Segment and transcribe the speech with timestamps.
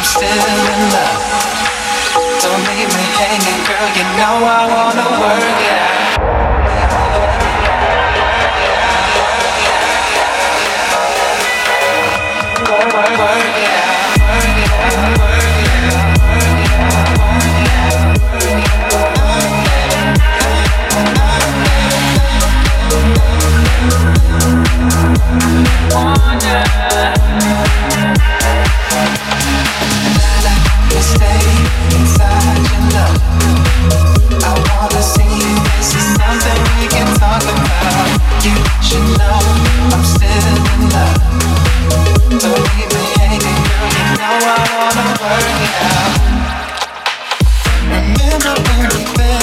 [0.00, 1.20] I'm still in love.
[2.40, 3.84] Don't leave me hanging, girl.
[3.92, 6.16] You know I wanna work it out.
[12.64, 16.80] Work, work, work it out, work it out, work it out, work it
[17.76, 18.80] out, work it out.
[25.92, 26.79] Wonder.
[45.30, 46.20] burn out.
[47.86, 48.54] Remember
[49.16, 49.39] when.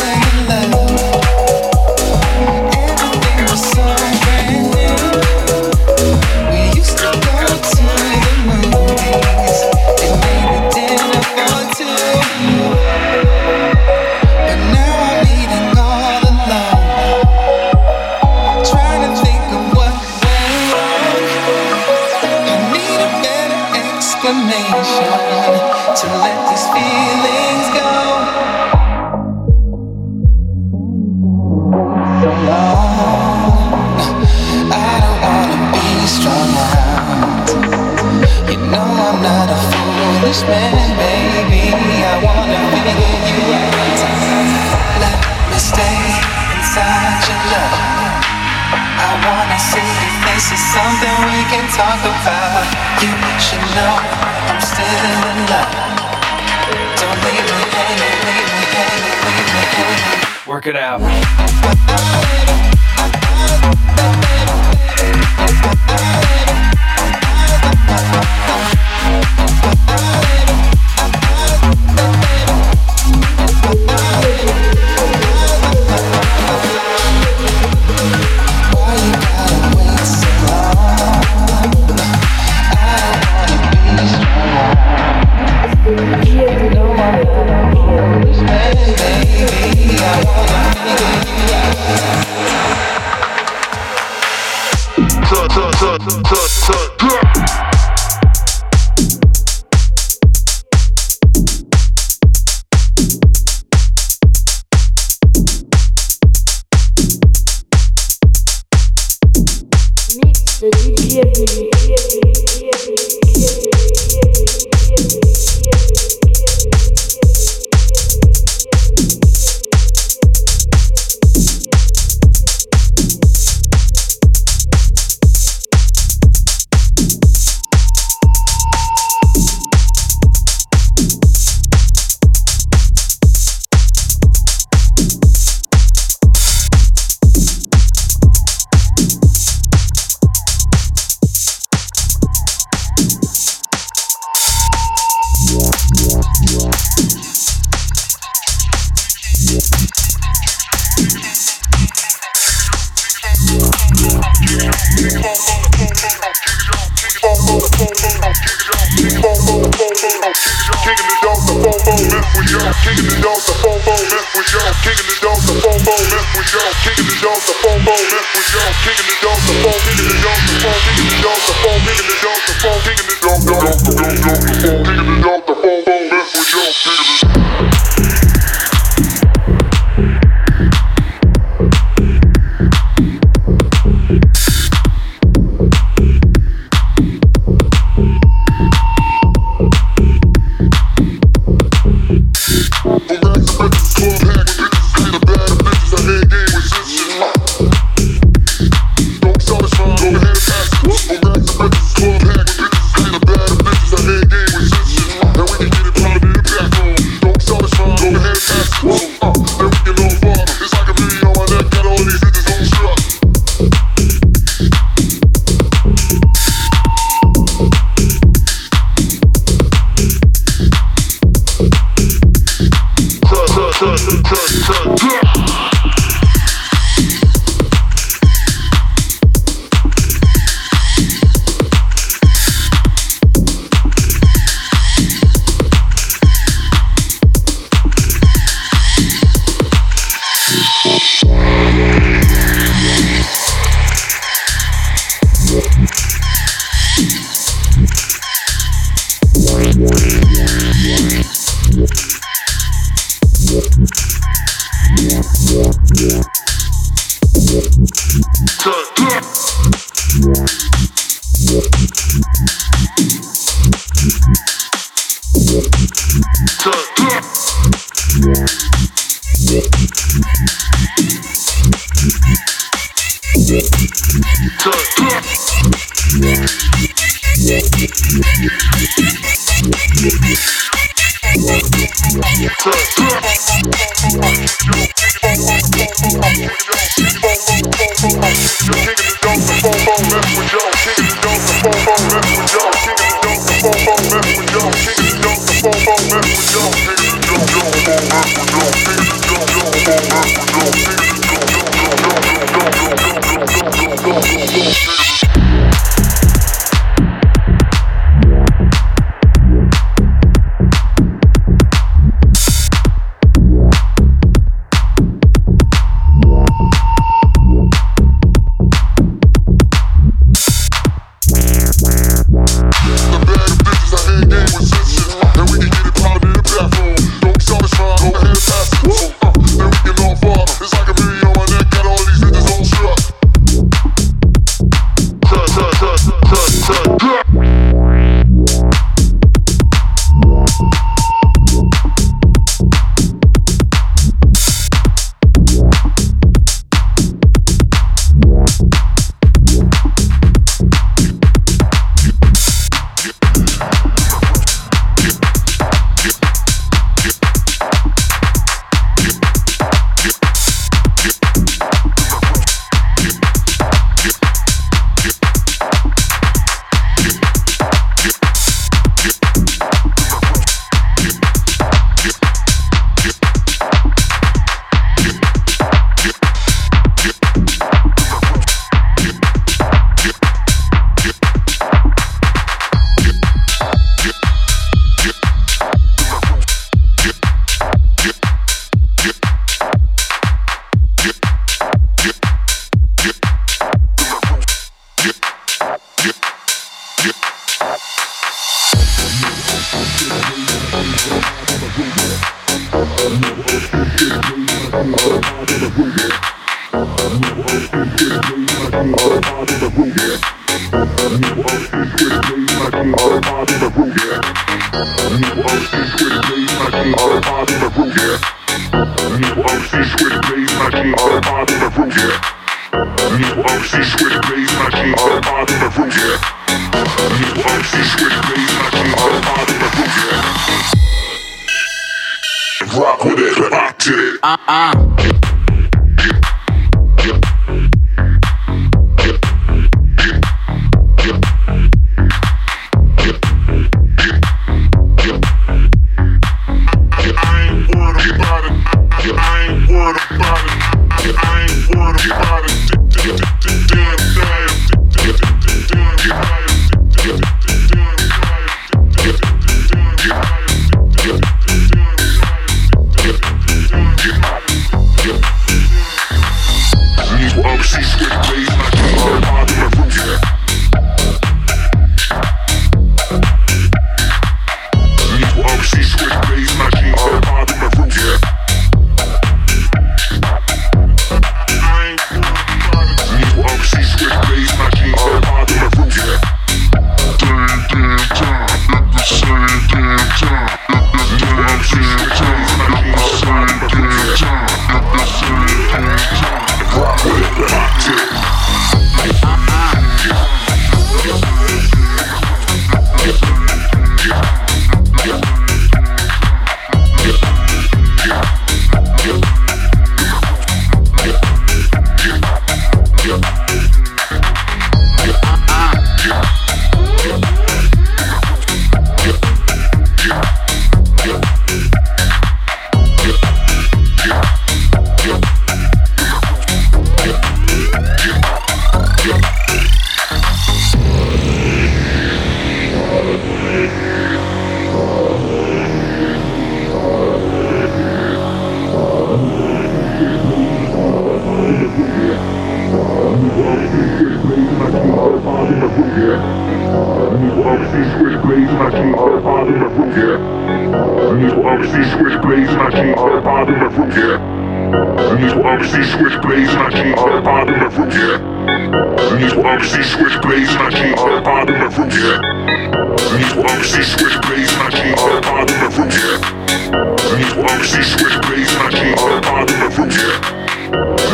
[567.67, 569.77] switch pays, I can't all part of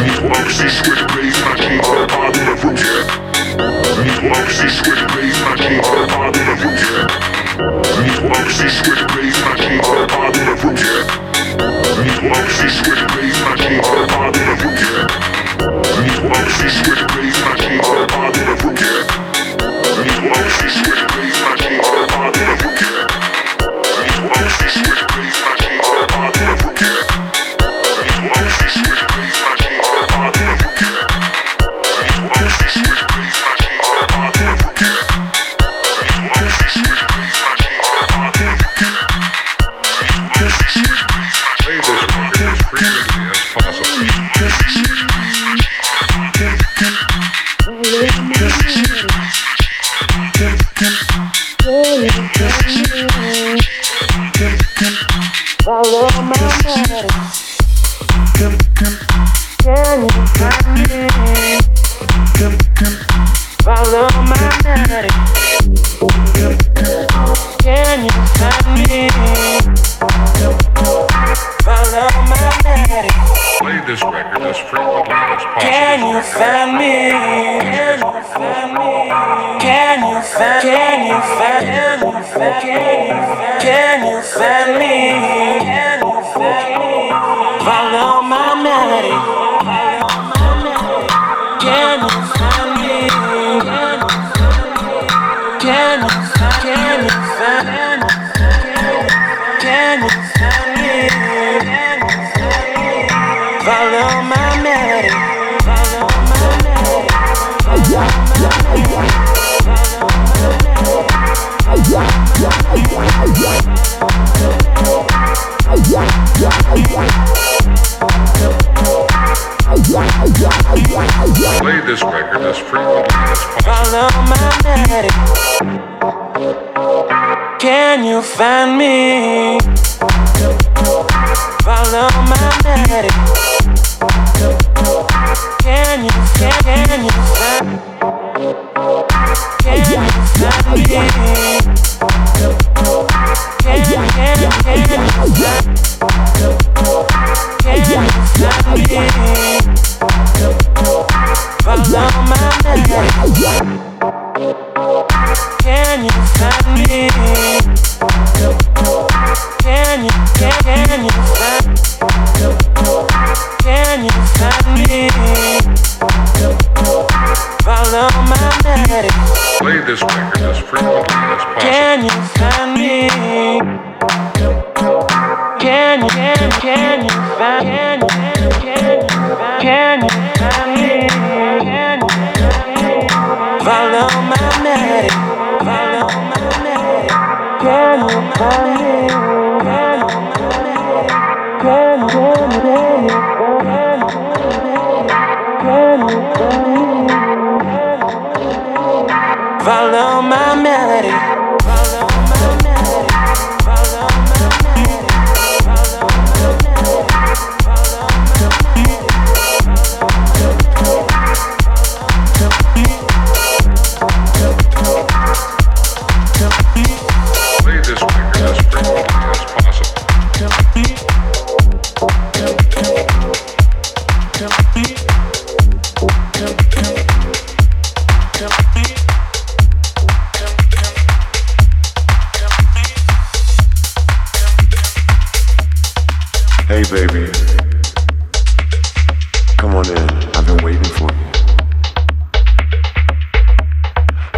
[0.04, 2.30] New democracy, switch pays, and I can't of my
[2.62, 2.84] roots.
[2.84, 3.02] Yeah.
[4.04, 5.82] New democracy, switch pays, and I can't
[6.14, 6.84] my roots.
[6.84, 7.10] Yeah.
[8.04, 9.82] New democracy, switch pays, and I can't
[10.14, 10.30] my
[10.62, 10.84] roots.
[10.84, 11.10] Yeah.
[11.98, 14.26] New democracy, switch pays, and I can't my
[14.62, 14.84] roots.
[14.84, 15.10] Yeah.
[16.04, 17.23] New democracy, switch.
[121.86, 123.10] this record as frequently.
[123.64, 124.44] Follow my.
[127.60, 129.58] Can you find me?
[131.64, 133.10] Follow my daddy.
[135.64, 137.66] Can you, can, can you find
[139.64, 139.98] Can you
[140.40, 140.84] find me?
[143.64, 144.84] Can, can, can you find
[147.64, 148.00] Can you
[148.88, 149.53] find me?
[151.76, 152.54] follow my?
[155.60, 157.33] Can you find me?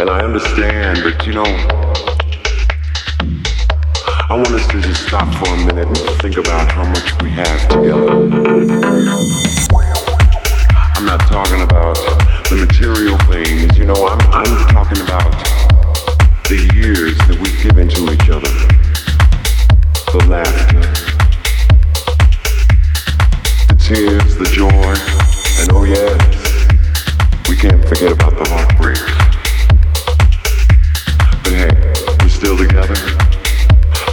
[0.00, 1.44] And I understand, but you know,
[4.28, 7.30] I want us to just stop for a minute and think about how much we
[7.30, 8.10] have together.
[10.96, 11.94] I'm not talking about
[12.50, 15.30] the material things, you know, I'm, I'm talking about
[16.48, 18.50] the years that we've given to each other,
[20.10, 20.80] the laughter,
[23.68, 24.94] the tears, the joy,
[25.62, 29.23] and oh yes, we can't forget about the heartbreaks.
[32.44, 32.94] still together.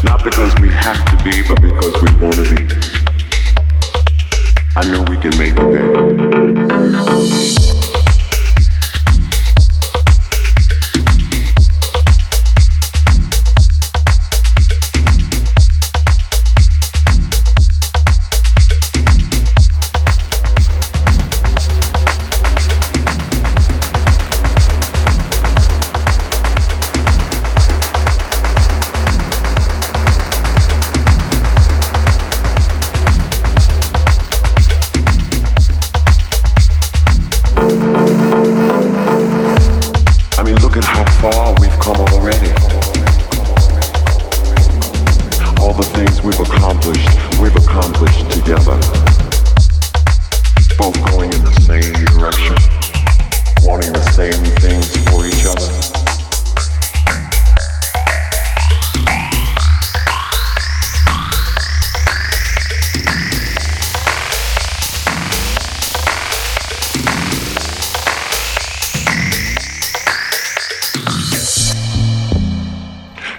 [0.05, 2.63] Not because we have to be, but because we want to be.
[4.73, 6.67] I know we can make it.
[6.69, 7.70] Better.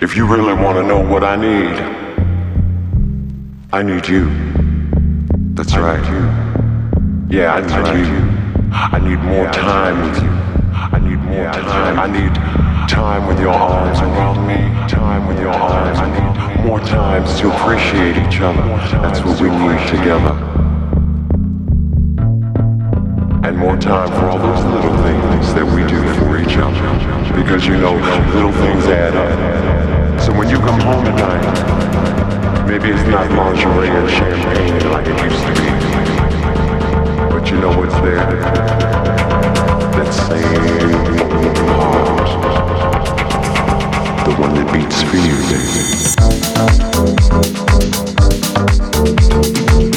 [0.03, 1.79] If you really want to know what I need,
[3.73, 4.25] I need you.
[5.55, 6.05] That's I right.
[6.11, 7.38] you.
[7.38, 8.11] Yeah, I That's need right.
[8.11, 8.69] you.
[8.73, 10.29] I need more yeah, time with you.
[10.75, 12.01] I need more yeah, time.
[12.01, 12.35] I need
[12.91, 14.57] time with your arms around me.
[14.88, 15.97] Time with your arms.
[16.01, 18.67] I need more times to appreciate each other.
[19.03, 20.35] That's what we need together.
[23.47, 27.37] And more time for all those little things that we do for each other.
[27.41, 27.95] Because you know,
[28.35, 29.91] little things add up.
[30.42, 35.52] When you come home tonight, maybe it's not lingerie and champagne like it used to
[35.55, 35.70] be.
[37.31, 38.26] But you know what's there?
[39.94, 40.42] That same
[41.78, 42.28] heart.
[44.26, 45.37] The one that beats for you,
[49.87, 49.91] baby.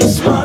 [0.00, 0.39] Christmas.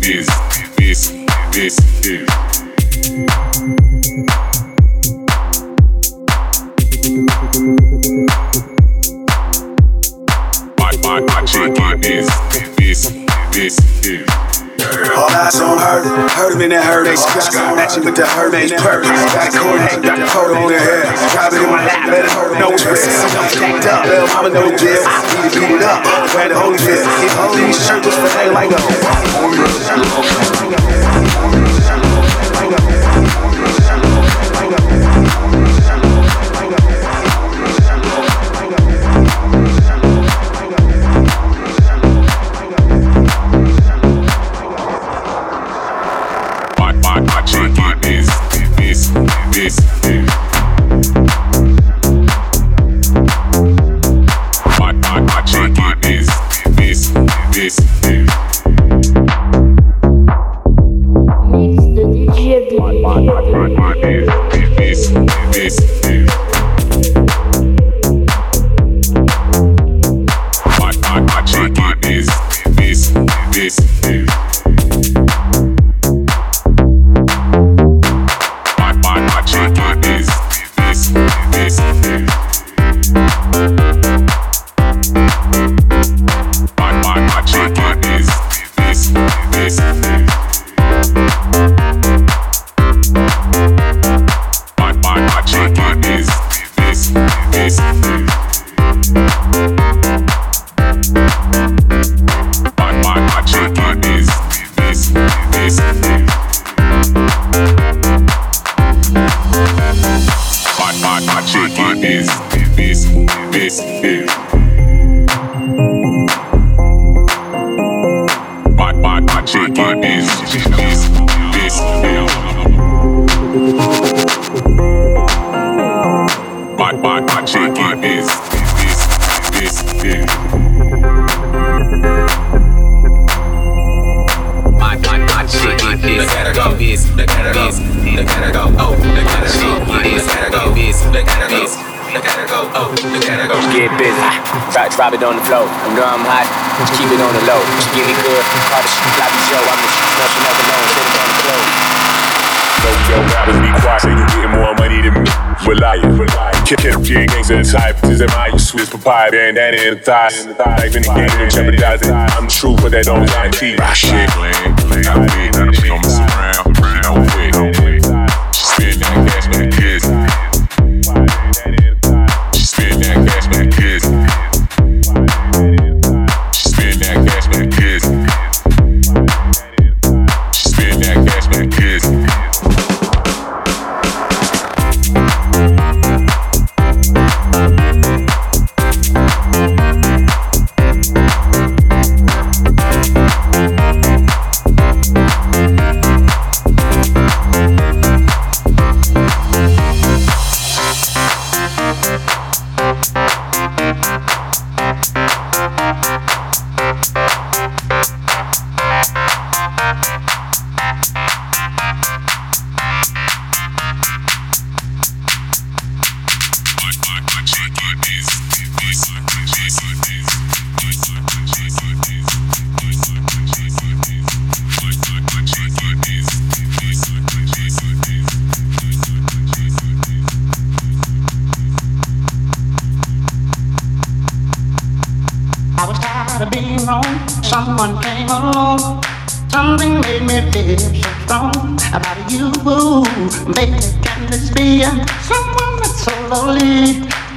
[0.00, 0.26] get
[0.76, 1.10] this,
[1.52, 3.81] this, this,
[16.58, 19.06] her, in that hurt, they scratch matching with the they purse.
[19.32, 21.02] Got a coordinate, got the photo on her hair.
[21.32, 22.30] Drop it in my lap, it.
[22.32, 23.24] hurt, no stress.
[23.24, 25.00] I'm stacked up, little mama the deal.
[25.00, 27.04] Need to beat it up, wear the holy fist.
[27.04, 28.76] Get holy, these shirts just for like a.
[123.52, 123.58] My,
[126.96, 128.24] my, my chick get this,
[128.80, 129.04] this,
[129.52, 130.24] this, this.
[136.32, 136.72] Gotta go.
[136.80, 136.96] They
[137.28, 137.68] gotta go,
[138.00, 140.72] they gotta go, oh, they gotta shit get this, gotta go.
[140.72, 141.68] This, they gotta go,
[142.08, 143.60] they go, oh, they gotta go.
[143.68, 144.16] Get busy,
[144.72, 145.68] drop, drop it on the floor.
[145.68, 146.48] I know I'm hot,
[146.80, 147.60] just keep it on the low.
[147.84, 149.60] She give me good, call the sloppy show.
[149.60, 151.81] I'm the shit, no, she never known, sit it on the floor.
[152.82, 155.30] Yo, yo, rappers be quiet, say you getting more money than me.
[155.66, 156.02] We're lying.
[156.66, 158.00] Kick it, G gangsta type.
[158.00, 160.46] This is my Swiss papaya bandana in the thighs.
[160.46, 162.10] Life in the game, don't jeopardize it.
[162.10, 163.76] I'm the truth, but that don't guarantee.
[163.94, 164.30] Shit.
[164.30, 166.02] Clean, clean, I wait, none of them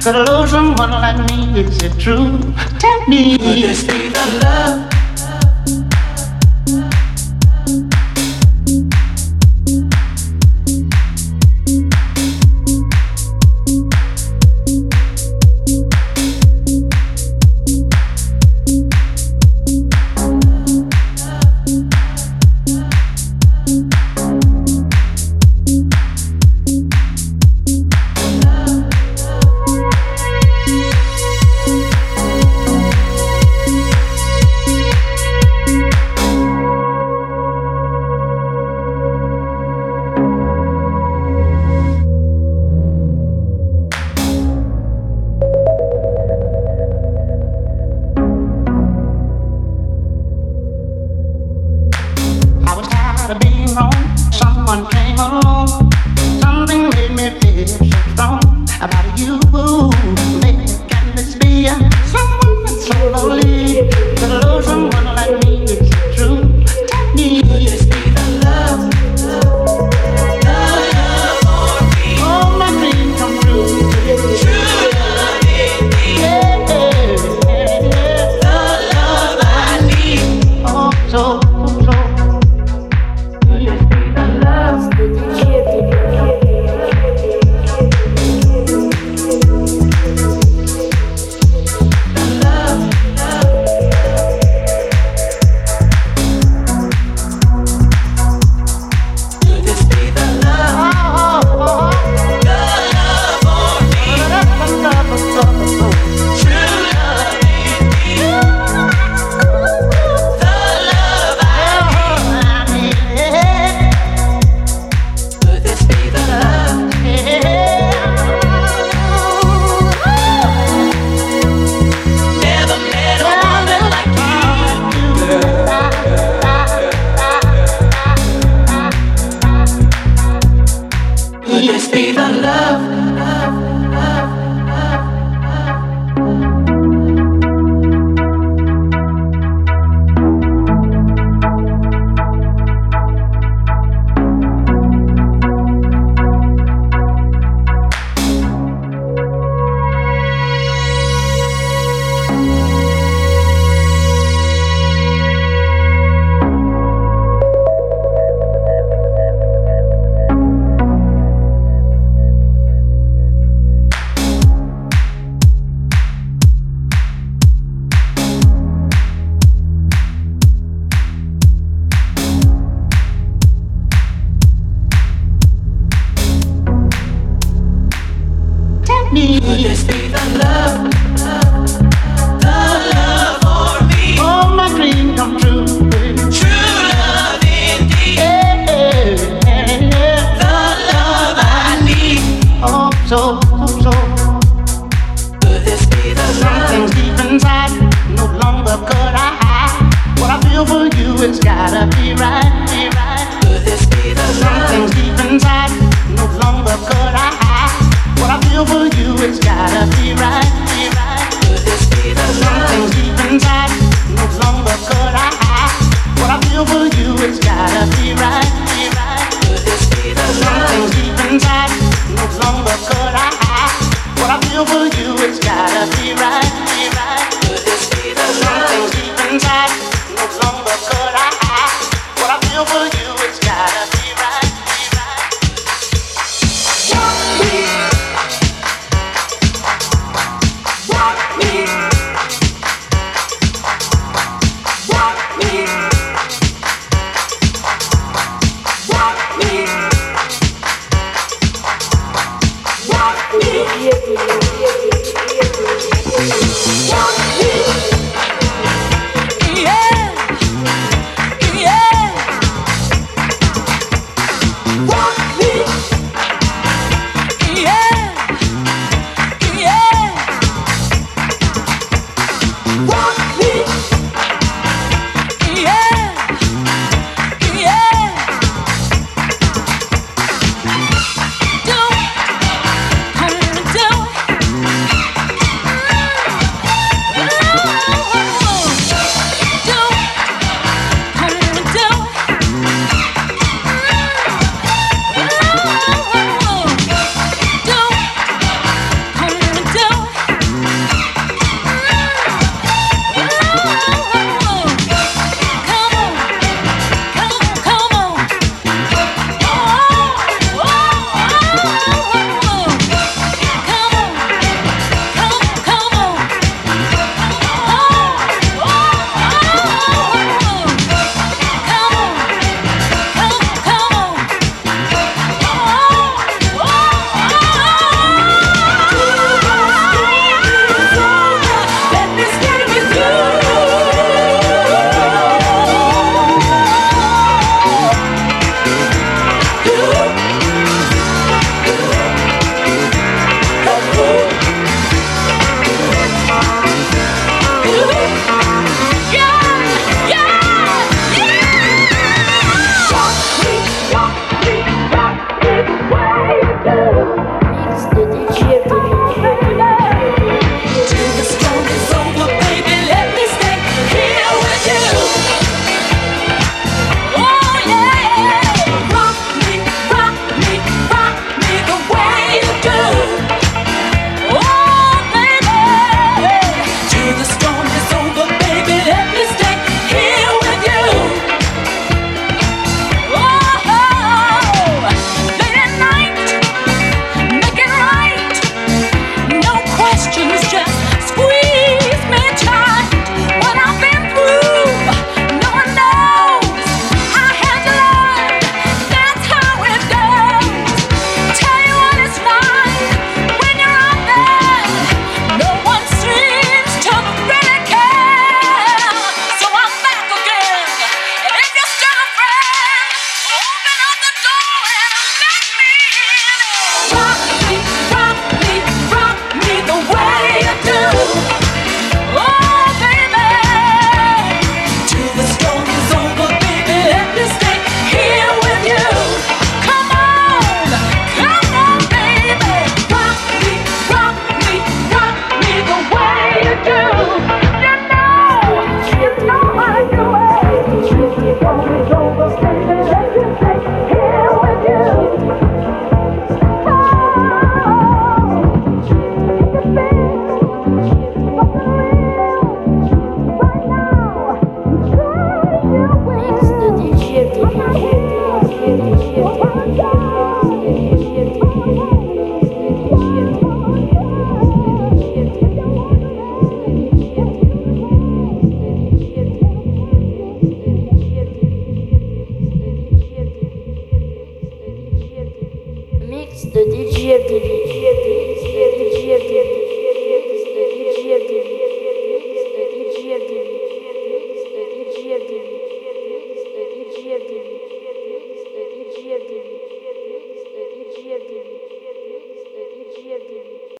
[0.06, 1.58] Could lose someone like me?
[1.58, 2.38] Is it true?
[2.78, 3.36] Tell me.
[3.36, 5.05] Could this be the love?